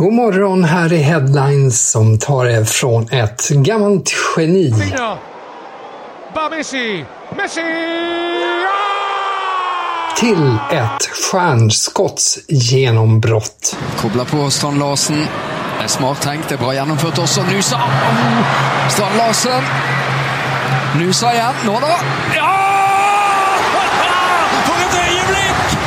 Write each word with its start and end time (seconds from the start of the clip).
God 0.00 0.12
morgon, 0.12 0.64
här 0.64 0.92
är 0.92 1.02
Headlines 1.02 1.90
som 1.90 2.18
tar 2.18 2.46
er 2.46 2.64
från 2.64 3.08
ett 3.08 3.48
gammalt 3.48 4.14
geni. 4.36 4.70
Va 6.34 6.48
Messi! 6.50 7.04
Messi! 7.36 7.60
Till 10.16 10.56
ett 10.70 11.02
stjärnskottsgenombrott. 11.02 13.76
Koblar 14.00 14.24
på 14.24 14.50
Strand 14.50 14.78
Larsen. 14.78 15.26
Det 15.78 15.84
är 15.84 15.88
smart 15.88 16.20
tänkt, 16.20 16.48
det 16.48 16.54
är 16.54 16.58
bra 16.58 16.74
genomfört 16.74 17.18
också. 17.18 17.42
Nusa! 17.42 17.76
Oh! 17.76 18.90
Strand 18.90 19.16
Larsen. 19.16 19.62
Nusa 20.98 21.32
igen. 21.32 21.54
Nå 21.66 21.78
då! 21.80 21.88
Ja! 22.36 22.54
For 24.66 24.74
et 24.74 24.94
øyeblikk! 24.94 25.78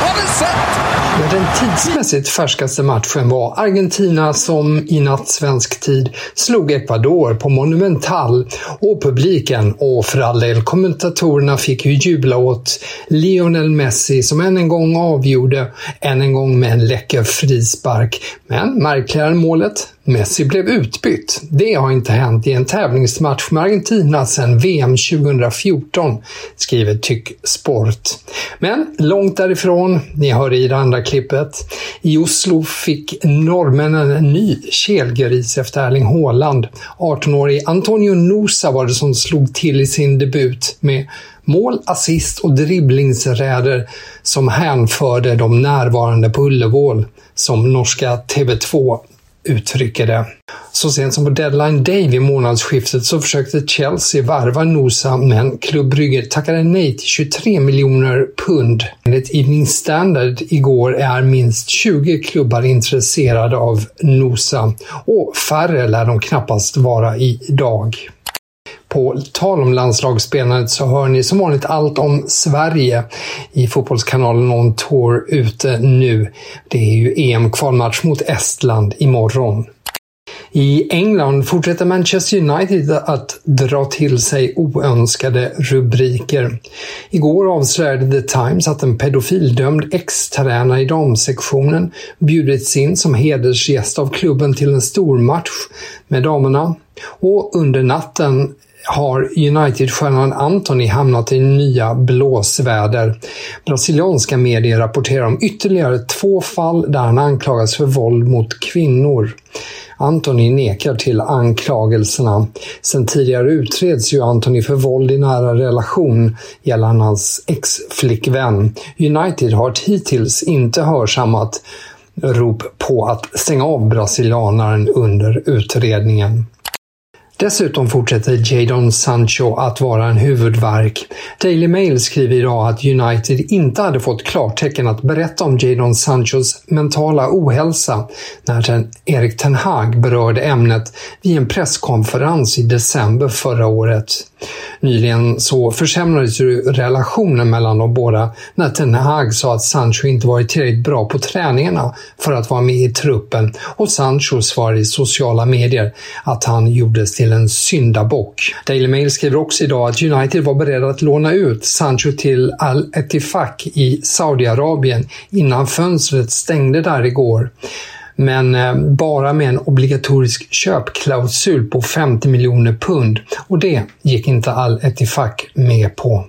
Har 0.00 0.14
du 0.14 0.26
sett? 0.28 1.05
Men 1.20 1.30
den 1.30 1.46
tidsmässigt 1.60 2.28
färskaste 2.28 2.82
matchen 2.82 3.28
var 3.28 3.54
Argentina 3.56 4.32
som 4.32 4.86
i 4.88 5.00
natt 5.00 5.28
svensk 5.28 5.80
tid 5.80 6.10
slog 6.34 6.72
Ecuador 6.72 7.34
på 7.34 7.48
Monumental 7.48 8.48
och 8.80 9.02
publiken 9.02 9.74
och 9.78 10.04
för 10.04 10.20
all 10.20 10.40
del 10.40 10.62
kommentatorerna 10.62 11.56
fick 11.56 11.86
ju 11.86 11.92
jubla 11.92 12.36
åt 12.36 12.84
Lionel 13.08 13.70
Messi 13.70 14.22
som 14.22 14.40
än 14.40 14.56
en 14.56 14.68
gång 14.68 14.96
avgjorde, 14.96 15.72
än 16.00 16.22
en 16.22 16.32
gång 16.32 16.60
med 16.60 16.72
en 16.72 16.86
läcker 16.86 17.22
frispark. 17.22 18.22
Men 18.46 18.82
märkligare 18.82 19.28
än 19.28 19.36
målet, 19.36 19.88
Messi 20.08 20.44
blev 20.44 20.68
utbytt. 20.68 21.40
Det 21.50 21.74
har 21.74 21.90
inte 21.90 22.12
hänt 22.12 22.46
i 22.46 22.52
en 22.52 22.64
tävlingsmatch 22.64 23.50
med 23.50 23.62
Argentina 23.62 24.26
sedan 24.26 24.58
VM 24.58 24.90
2014, 24.90 26.18
skriver 26.56 26.94
Tyck 26.94 27.32
Sport. 27.42 28.08
Men 28.58 28.86
långt 28.98 29.36
därifrån, 29.36 30.00
ni 30.14 30.30
hör 30.30 30.52
i 30.52 30.68
det 30.68 30.76
andra 30.76 31.02
klippet. 31.02 31.56
I 32.02 32.16
Oslo 32.18 32.62
fick 32.62 33.24
norrmännen 33.24 34.10
en 34.10 34.32
ny 34.32 34.62
kelgris 34.70 35.58
efter 35.58 35.86
Erling 35.86 36.04
Haaland. 36.04 36.66
18-årig 36.98 37.62
Antonio 37.66 38.14
Nusa 38.14 38.70
var 38.70 38.86
det 38.86 38.94
som 38.94 39.14
slog 39.14 39.54
till 39.54 39.80
i 39.80 39.86
sin 39.86 40.18
debut 40.18 40.76
med 40.80 41.06
mål, 41.44 41.78
assist 41.86 42.38
och 42.38 42.54
dribblingsräder 42.54 43.88
som 44.22 44.48
hänförde 44.48 45.34
de 45.34 45.62
närvarande 45.62 46.30
på 46.30 46.46
Ullevål, 46.46 47.06
som 47.34 47.72
norska 47.72 48.16
TV2 48.16 48.98
uttrycker 49.50 50.06
det. 50.06 50.26
Så 50.72 50.90
sent 50.90 51.14
som 51.14 51.24
på 51.24 51.30
deadline 51.30 51.84
day 51.84 52.08
vid 52.08 52.22
månadsskiftet 52.22 53.04
så 53.04 53.20
försökte 53.20 53.66
Chelsea 53.66 54.22
varva 54.22 54.64
Nosa 54.64 55.16
men 55.16 55.58
Club 55.58 55.90
Brygge 55.90 56.22
tackade 56.22 56.62
nej 56.62 56.96
till 56.96 57.06
23 57.06 57.60
miljoner 57.60 58.26
pund. 58.46 58.84
Enligt 59.04 59.34
Evening 59.34 59.66
Standard 59.66 60.42
igår 60.48 60.96
är 60.96 61.22
minst 61.22 61.68
20 61.68 62.18
klubbar 62.18 62.62
intresserade 62.62 63.56
av 63.56 63.84
Nosa 64.00 64.72
och 65.04 65.36
färre 65.36 65.88
lär 65.88 66.04
de 66.04 66.20
knappast 66.20 66.76
vara 66.76 67.16
idag. 67.16 67.96
På 68.96 69.16
tal 69.32 69.62
om 69.62 69.72
landslagsspelandet 69.72 70.70
så 70.70 70.86
hör 70.86 71.08
ni 71.08 71.22
som 71.22 71.38
vanligt 71.38 71.64
allt 71.64 71.98
om 71.98 72.24
Sverige 72.28 73.04
i 73.52 73.66
Fotbollskanalen 73.66 74.52
On 74.52 74.74
Tour 74.74 75.24
ute 75.28 75.78
nu. 75.78 76.32
Det 76.68 76.78
är 76.78 76.94
ju 76.94 77.14
EM-kvalmatch 77.16 78.04
mot 78.04 78.22
Estland 78.22 78.94
imorgon. 78.98 79.64
I 80.52 80.88
England 80.90 81.48
fortsätter 81.48 81.84
Manchester 81.84 82.38
United 82.38 82.90
att 82.90 83.40
dra 83.44 83.84
till 83.84 84.22
sig 84.22 84.54
oönskade 84.56 85.52
rubriker. 85.58 86.58
Igår 87.10 87.56
avslöjade 87.56 88.10
The 88.10 88.28
Times 88.28 88.68
att 88.68 88.82
en 88.82 88.98
pedofildömd 88.98 89.94
ex-tränare 89.94 90.80
i 90.80 90.84
damsektionen 90.84 91.90
bjudits 92.18 92.76
in 92.76 92.96
som 92.96 93.14
hedersgäst 93.14 93.98
av 93.98 94.10
klubben 94.10 94.54
till 94.54 94.74
en 94.74 94.82
stor 94.82 95.18
match 95.18 95.50
med 96.08 96.22
damerna. 96.22 96.74
Och 97.20 97.56
under 97.56 97.82
natten 97.82 98.54
har 98.86 99.28
United-stjärnan 99.36 100.32
Anthony 100.32 100.86
hamnat 100.86 101.32
i 101.32 101.40
nya 101.40 101.94
blåsväder. 101.94 103.18
Brasilianska 103.66 104.36
medier 104.36 104.78
rapporterar 104.78 105.26
om 105.26 105.38
ytterligare 105.40 105.98
två 105.98 106.40
fall 106.40 106.92
där 106.92 107.00
han 107.00 107.18
anklagas 107.18 107.76
för 107.76 107.86
våld 107.86 108.28
mot 108.28 108.60
kvinnor. 108.60 109.34
Anthony 109.96 110.50
nekar 110.50 110.94
till 110.94 111.20
anklagelserna. 111.20 112.46
Sen 112.82 113.06
tidigare 113.06 113.50
utreds 113.50 114.12
ju 114.12 114.22
Anthony 114.22 114.62
för 114.62 114.74
våld 114.74 115.10
i 115.10 115.18
nära 115.18 115.54
relation 115.54 116.36
gällande 116.62 117.04
hans 117.04 117.44
ex-flickvän. 117.46 118.74
United 118.98 119.52
har 119.52 119.72
hittills 119.86 120.42
inte 120.42 120.82
hörsammat 120.82 121.62
rop 122.22 122.62
på 122.78 123.06
att 123.06 123.38
stänga 123.38 123.64
av 123.64 123.88
brasilianaren 123.88 124.88
under 124.88 125.42
utredningen. 125.46 126.46
Dessutom 127.38 127.88
fortsätter 127.88 128.52
Jadon 128.52 128.92
Sancho 128.92 129.56
att 129.56 129.80
vara 129.80 130.06
en 130.06 130.16
huvudvärk. 130.16 131.06
Daily 131.40 131.68
Mail 131.68 132.00
skriver 132.00 132.36
idag 132.36 132.68
att 132.68 132.84
United 132.84 133.40
inte 133.40 133.82
hade 133.82 134.00
fått 134.00 134.24
klartecken 134.24 134.88
att 134.88 135.02
berätta 135.02 135.44
om 135.44 135.58
Jadon 135.58 135.94
Sanchos 135.94 136.62
mentala 136.66 137.28
ohälsa 137.30 138.08
när 138.44 138.88
Erik 139.04 139.36
Ten 139.36 139.54
Hag 139.54 140.00
berörde 140.00 140.40
ämnet 140.40 140.92
vid 141.22 141.36
en 141.36 141.48
presskonferens 141.48 142.58
i 142.58 142.62
december 142.62 143.28
förra 143.28 143.66
året. 143.66 144.12
Nyligen 144.80 145.40
så 145.40 145.70
försämrades 145.70 146.40
ju 146.40 146.62
relationen 146.62 147.50
mellan 147.50 147.78
de 147.78 147.94
båda 147.94 148.30
när 148.54 148.70
Ten 148.70 148.94
Hag 148.94 149.34
sa 149.34 149.54
att 149.54 149.62
Sancho 149.62 150.06
inte 150.06 150.26
varit 150.26 150.48
tillräckligt 150.48 150.84
bra 150.84 151.08
på 151.08 151.18
träningarna 151.18 151.94
för 152.18 152.32
att 152.32 152.50
vara 152.50 152.60
med 152.60 152.76
i 152.76 152.88
truppen 152.88 153.54
och 153.76 153.90
Sancho 153.90 154.42
svarade 154.42 154.80
i 154.80 154.84
sociala 154.84 155.44
medier 155.44 155.92
att 156.24 156.44
han 156.44 156.66
gjordes 156.72 157.14
till 157.14 157.25
en 157.32 157.48
syndabock. 157.48 158.54
Daily 158.66 158.88
Mail 158.88 159.10
skriver 159.10 159.36
också 159.36 159.64
idag 159.64 159.88
att 159.88 160.02
United 160.02 160.44
var 160.44 160.54
beredda 160.54 160.86
att 160.86 161.02
låna 161.02 161.32
ut 161.32 161.64
Sancho 161.64 162.12
till 162.12 162.52
Al-Ettifaq 162.58 163.66
i 163.66 164.00
Saudiarabien 164.02 165.08
innan 165.30 165.66
fönstret 165.66 166.30
stängde 166.30 166.80
där 166.80 167.04
igår 167.04 167.50
men 168.16 168.54
eh, 168.54 168.74
bara 168.74 169.32
med 169.32 169.48
en 169.48 169.58
obligatorisk 169.58 170.54
köpklausul 170.54 171.70
på 171.70 171.82
50 171.82 172.28
miljoner 172.28 172.72
pund 172.72 173.20
och 173.48 173.58
det 173.58 173.82
gick 174.02 174.28
inte 174.28 174.52
Al 174.52 174.80
Ettifaq 174.82 175.46
med 175.54 175.96
på. 175.96 176.24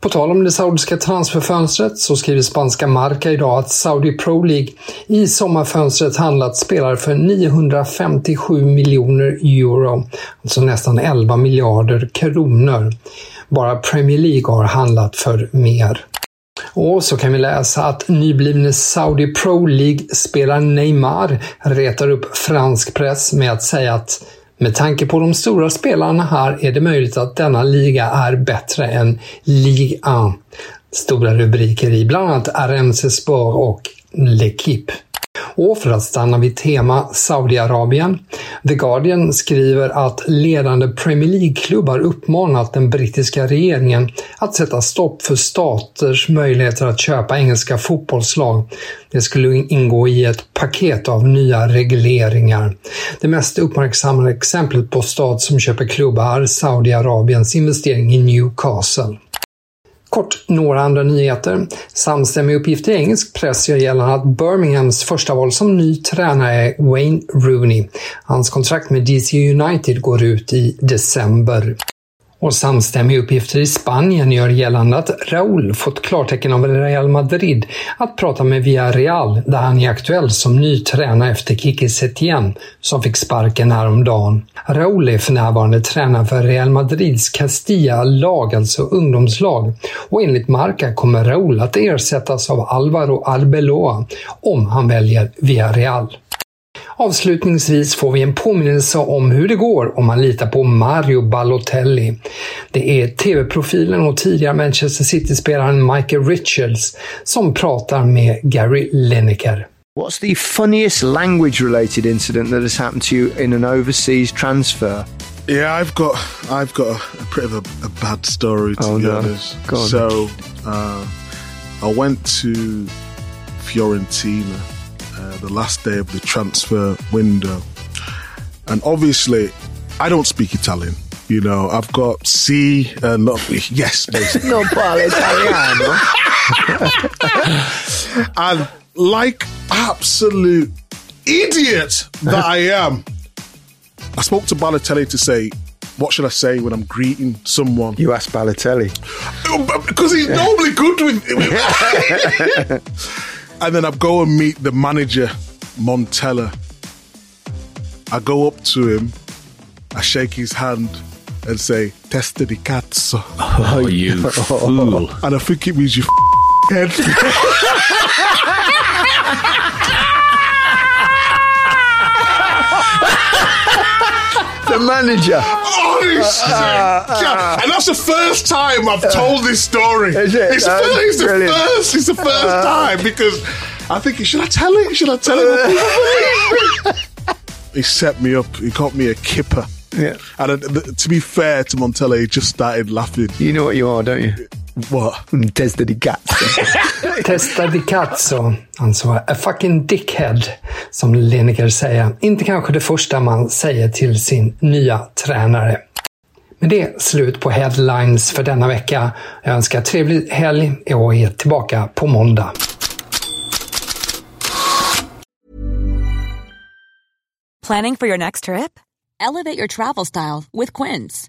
På 0.00 0.08
tal 0.08 0.30
om 0.30 0.44
det 0.44 0.50
saudiska 0.50 0.96
transferfönstret 0.96 1.98
så 1.98 2.16
skriver 2.16 2.42
spanska 2.42 2.86
Marca 2.86 3.30
idag 3.30 3.58
att 3.58 3.70
Saudi 3.70 4.12
Pro 4.12 4.42
League 4.42 4.68
i 5.06 5.26
sommarfönstret 5.26 6.16
handlat 6.16 6.56
spelare 6.56 6.96
för 6.96 7.14
957 7.14 8.64
miljoner 8.64 9.38
euro, 9.42 10.04
alltså 10.42 10.60
nästan 10.60 10.98
11 10.98 11.36
miljarder 11.36 12.10
kronor. 12.14 12.92
Bara 13.48 13.76
Premier 13.76 14.18
League 14.18 14.54
har 14.54 14.64
handlat 14.64 15.16
för 15.16 15.48
mer. 15.52 16.04
Och 16.74 17.04
så 17.04 17.16
kan 17.16 17.32
vi 17.32 17.38
läsa 17.38 17.84
att 17.84 18.08
nyblivne 18.08 18.72
Saudi 18.72 19.34
Pro 19.34 19.66
League-spelaren 19.66 20.74
Neymar 20.74 21.38
retar 21.58 22.10
upp 22.10 22.36
fransk 22.36 22.94
press 22.94 23.32
med 23.32 23.52
att 23.52 23.62
säga 23.62 23.94
att 23.94 24.22
med 24.58 24.74
tanke 24.74 25.06
på 25.06 25.20
de 25.20 25.34
stora 25.34 25.70
spelarna 25.70 26.24
här 26.24 26.64
är 26.64 26.72
det 26.72 26.80
möjligt 26.80 27.16
att 27.16 27.36
denna 27.36 27.62
liga 27.62 28.04
är 28.04 28.36
bättre 28.36 28.86
än 28.86 29.18
Ligue 29.44 29.96
1. 29.96 30.02
Stora 30.92 31.34
rubriker 31.34 31.90
i 31.90 32.04
bland 32.04 32.30
annat 32.30 32.48
RMC 32.48 33.10
Sport 33.10 33.54
och 33.54 33.82
L'Equipe. 34.12 34.92
Och 35.54 35.78
för 35.78 35.90
att 35.90 36.02
stanna 36.02 36.38
vid 36.38 36.56
tema 36.56 37.08
Saudiarabien. 37.12 38.18
The 38.68 38.74
Guardian 38.74 39.32
skriver 39.32 39.88
att 39.88 40.24
ledande 40.26 40.88
Premier 40.88 41.28
League-klubbar 41.28 41.98
uppmanat 41.98 42.72
den 42.72 42.90
brittiska 42.90 43.46
regeringen 43.46 44.10
att 44.38 44.54
sätta 44.54 44.82
stopp 44.82 45.22
för 45.22 45.36
staters 45.36 46.28
möjligheter 46.28 46.86
att 46.86 47.00
köpa 47.00 47.38
engelska 47.38 47.78
fotbollslag. 47.78 48.68
Det 49.10 49.20
skulle 49.20 49.56
ingå 49.56 50.08
i 50.08 50.24
ett 50.24 50.54
paket 50.54 51.08
av 51.08 51.28
nya 51.28 51.68
regleringar. 51.68 52.76
Det 53.20 53.28
mest 53.28 53.58
uppmärksammade 53.58 54.30
exemplet 54.30 54.90
på 54.90 55.02
stat 55.02 55.40
som 55.40 55.60
köper 55.60 55.88
klubbar 55.88 56.40
är 56.40 56.46
Saudiarabiens 56.46 57.56
investering 57.56 58.14
i 58.14 58.18
Newcastle. 58.18 59.18
Kort 60.18 60.44
några 60.46 60.80
andra 60.80 61.02
nyheter. 61.02 61.66
Samstämmiga 61.92 62.56
uppgifter 62.56 62.92
i 62.92 62.94
engelsk 62.94 63.40
press 63.40 63.68
gör 63.68 63.76
gällande 63.76 64.14
att 64.14 64.24
Birminghams 64.24 65.02
första 65.02 65.34
val 65.34 65.52
som 65.52 65.76
ny 65.76 65.96
tränare 65.96 66.52
är 66.52 66.82
Wayne 66.90 67.20
Rooney. 67.34 67.88
Hans 68.24 68.50
kontrakt 68.50 68.90
med 68.90 69.04
DC 69.04 69.50
United 69.50 70.00
går 70.00 70.22
ut 70.22 70.52
i 70.52 70.78
december. 70.80 71.76
Och 72.40 72.54
samstämmiga 72.54 73.18
uppgifter 73.18 73.58
i 73.60 73.66
Spanien 73.66 74.32
gör 74.32 74.48
gällande 74.48 74.96
att 74.96 75.10
Raúl 75.28 75.74
fått 75.74 76.02
klartecken 76.02 76.52
av 76.52 76.66
Real 76.66 77.08
Madrid 77.08 77.66
att 77.98 78.16
prata 78.16 78.44
med 78.44 78.62
Villarreal 78.62 79.42
där 79.46 79.58
han 79.58 79.80
är 79.80 79.90
aktuell 79.90 80.30
som 80.30 80.56
ny 80.56 80.80
tränare 80.80 81.30
efter 81.30 81.54
Kiki 81.54 81.88
Setien 81.88 82.54
som 82.80 83.02
fick 83.02 83.16
sparken 83.16 83.72
häromdagen. 83.72 84.42
Raúl 84.66 85.08
är 85.08 85.18
för 85.18 85.32
närvarande 85.32 85.80
tränare 85.80 86.26
för 86.26 86.42
Real 86.42 86.70
Madrids 86.70 87.28
Castilla-lag, 87.28 88.54
alltså 88.54 88.82
ungdomslag. 88.82 89.72
Och 90.08 90.22
enligt 90.22 90.48
Marca 90.48 90.94
kommer 90.94 91.24
Raúl 91.24 91.60
att 91.60 91.76
ersättas 91.76 92.50
av 92.50 92.60
Alvaro 92.60 93.22
Arbeloa 93.26 94.04
om 94.40 94.66
han 94.66 94.88
väljer 94.88 95.30
Villarreal. 95.36 96.16
Avslutningsvis 97.00 97.94
får 97.94 98.12
vi 98.12 98.22
en 98.22 98.34
påminnelse 98.34 98.98
om 98.98 99.30
hur 99.30 99.48
det 99.48 99.54
går 99.54 99.98
om 99.98 100.06
man 100.06 100.22
litar 100.22 100.46
på 100.46 100.64
Mario 100.64 101.22
Balotelli. 101.22 102.18
Det 102.70 103.02
är 103.02 103.08
TV-profilen 103.08 104.00
och 104.00 104.16
tidigare 104.16 104.54
Manchester 104.54 105.04
City-spelaren 105.04 105.86
Michael 105.94 106.24
Richards 106.24 106.96
som 107.24 107.54
pratar 107.54 108.04
med 108.04 108.40
Gary 108.42 108.90
Lineker. 108.92 109.66
What's 110.00 110.20
the 110.20 110.34
funniest 110.34 111.02
language 111.02 111.60
related 111.60 112.06
incident 112.06 112.50
that 112.50 112.62
has 112.62 112.78
happened 112.78 113.02
to 113.02 113.14
you 113.14 113.30
in 113.44 113.52
an 113.52 113.64
overseas 113.64 114.32
transfer? 114.32 115.04
Yeah, 115.48 115.82
I've 115.82 115.94
got 115.94 116.16
I've 116.50 116.72
got 116.74 116.86
a, 116.86 117.00
a 117.20 117.26
bit 117.36 117.44
of 117.44 117.52
a, 117.54 117.62
a 117.86 117.90
bad 118.00 118.26
story 118.26 118.74
to 118.76 118.82
Oh, 118.84 118.98
be 118.98 119.04
no. 119.04 119.16
honest. 119.18 119.56
Go 119.66 119.76
on. 119.76 119.88
So 119.88 120.28
uh, 120.66 121.06
I 121.82 121.94
went 121.96 122.18
to 122.42 122.52
Fiorentina 123.62 124.77
the 125.40 125.52
last 125.52 125.84
day 125.84 125.98
of 125.98 126.10
the 126.12 126.20
transfer 126.20 126.96
window, 127.12 127.60
and 128.66 128.82
obviously 128.84 129.50
I 130.00 130.08
don't 130.08 130.26
speak 130.26 130.54
Italian. 130.54 130.94
You 131.28 131.40
know, 131.42 131.68
I've 131.68 131.92
got 131.92 132.26
C 132.26 132.90
and 133.02 133.26
not 133.26 133.38
yes, 133.70 134.06
basically. 134.06 134.48
no 134.48 134.64
parla 134.64 135.02
italiano. 135.04 135.98
and 138.36 138.68
like 138.94 139.44
absolute 139.70 140.72
idiot 141.26 142.08
that 142.22 142.44
I 142.44 142.58
am, 142.70 143.04
I 144.16 144.22
spoke 144.22 144.46
to 144.46 144.54
Balotelli 144.54 145.06
to 145.10 145.18
say, 145.18 145.50
what 145.98 146.14
should 146.14 146.24
I 146.24 146.30
say 146.30 146.60
when 146.60 146.72
I'm 146.72 146.84
greeting 146.84 147.34
someone? 147.44 147.94
You 147.98 148.12
asked 148.12 148.32
Balotelli. 148.32 148.90
Uh, 149.48 149.86
because 149.86 150.12
he's 150.12 150.28
normally 150.28 150.72
good 150.72 151.00
with. 151.02 151.24
and 153.60 153.74
then 153.74 153.84
I 153.84 153.90
go 153.90 154.22
and 154.22 154.36
meet 154.38 154.56
the 154.62 154.72
manager, 154.72 155.26
Montella. 155.78 156.54
I 158.12 158.20
go 158.20 158.46
up 158.46 158.62
to 158.64 158.88
him, 158.88 159.12
I 159.94 160.00
shake 160.00 160.34
his 160.34 160.52
hand, 160.52 160.88
and 161.46 161.60
say, 161.60 161.92
"Testa 162.10 162.46
di 162.46 162.56
cazzo," 162.56 163.22
oh, 163.38 163.80
oh, 163.82 163.86
you 163.86 164.30
fool. 164.30 165.10
and 165.22 165.34
I 165.34 165.38
think 165.38 165.66
it 165.66 165.76
means 165.76 165.96
you 165.96 166.04
head. 166.70 166.90
The 174.78 174.84
manager. 174.84 175.42
Honestly, 175.42 176.50
God. 176.50 177.10
Uh, 177.10 177.12
uh, 177.12 177.22
uh, 177.26 177.60
and 177.62 177.72
that's 177.72 177.86
the 177.86 177.94
first 177.94 178.46
time 178.46 178.88
I've 178.88 179.12
told 179.12 179.42
this 179.42 179.62
story. 179.62 180.14
Is 180.14 180.34
it? 180.34 180.52
It's, 180.52 180.64
the 180.64 180.70
first, 180.70 181.02
it's 181.02 181.18
the 181.18 181.26
first. 181.26 181.94
It's 181.96 182.06
the 182.06 182.14
first 182.14 182.64
time 182.64 183.02
because 183.02 183.42
I 183.90 183.98
think 183.98 184.24
should 184.24 184.40
I 184.40 184.46
tell 184.46 184.72
it? 184.74 184.94
Should 184.94 185.08
I 185.08 185.16
tell 185.16 185.38
it? 185.40 186.96
he 187.74 187.82
set 187.82 188.20
me 188.20 188.36
up. 188.36 188.46
He 188.56 188.70
got 188.70 188.94
me 188.94 189.08
a 189.08 189.14
kipper. 189.16 189.66
Yeah. 189.96 190.16
And 190.38 190.50
uh, 190.52 190.80
to 190.96 191.08
be 191.08 191.18
fair 191.18 191.64
to 191.64 191.76
Montella, 191.76 192.20
he 192.20 192.28
just 192.28 192.48
started 192.48 192.88
laughing. 192.88 193.30
You 193.38 193.52
know 193.52 193.64
what 193.64 193.74
you 193.74 193.88
are, 193.88 194.04
don't 194.04 194.22
you? 194.22 194.48
What? 194.78 195.14
Testa 195.54 195.84
di 195.84 195.94
cazzo. 195.94 196.62
Testa 197.24 197.66
di 197.66 197.80
cazzo, 197.80 198.54
alltså 198.78 199.20
a 199.26 199.34
fucking 199.34 199.86
dickhead, 199.86 200.40
som 200.90 201.14
Lineker 201.14 201.68
säger. 201.68 202.16
Inte 202.20 202.44
kanske 202.44 202.72
det 202.72 202.80
första 202.80 203.20
man 203.20 203.50
säger 203.50 203.88
till 203.88 204.24
sin 204.24 204.56
nya 204.60 204.98
tränare. 204.98 205.78
Med 206.58 206.70
det 206.70 207.02
slut 207.02 207.40
på 207.40 207.50
headlines 207.50 208.30
för 208.30 208.42
denna 208.42 208.68
vecka. 208.68 209.10
Jag 209.42 209.54
önskar 209.54 209.80
trevlig 209.80 210.28
helg 210.30 210.72
och 210.94 211.14
är 211.14 211.30
tillbaka 211.30 211.88
på 211.94 212.06
måndag. 212.06 212.52
Planning 217.66 217.96
for 217.96 218.08
your 218.08 218.18
next 218.18 218.44
trip? 218.44 218.80
Elevate 219.20 219.58
your 219.58 219.66
travel 219.66 220.06
style 220.06 220.44
with 220.52 220.72
Quince. 220.72 221.28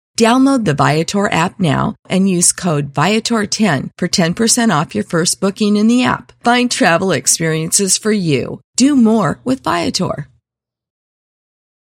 Download 0.21 0.65
the 0.65 0.75
Viator 0.75 1.31
app 1.31 1.59
now 1.59 1.95
and 2.07 2.29
use 2.29 2.51
code 2.51 2.93
Viator10 2.93 3.89
for 3.97 4.07
10% 4.07 4.79
off 4.79 4.93
your 4.93 5.03
first 5.03 5.41
booking 5.41 5.77
in 5.77 5.87
the 5.87 6.03
app. 6.03 6.31
Find 6.43 6.69
travel 6.69 7.11
experiences 7.11 7.97
for 7.97 8.11
you. 8.11 8.61
Do 8.77 8.95
more 8.95 9.39
with 9.43 9.63
Viator. 9.63 10.27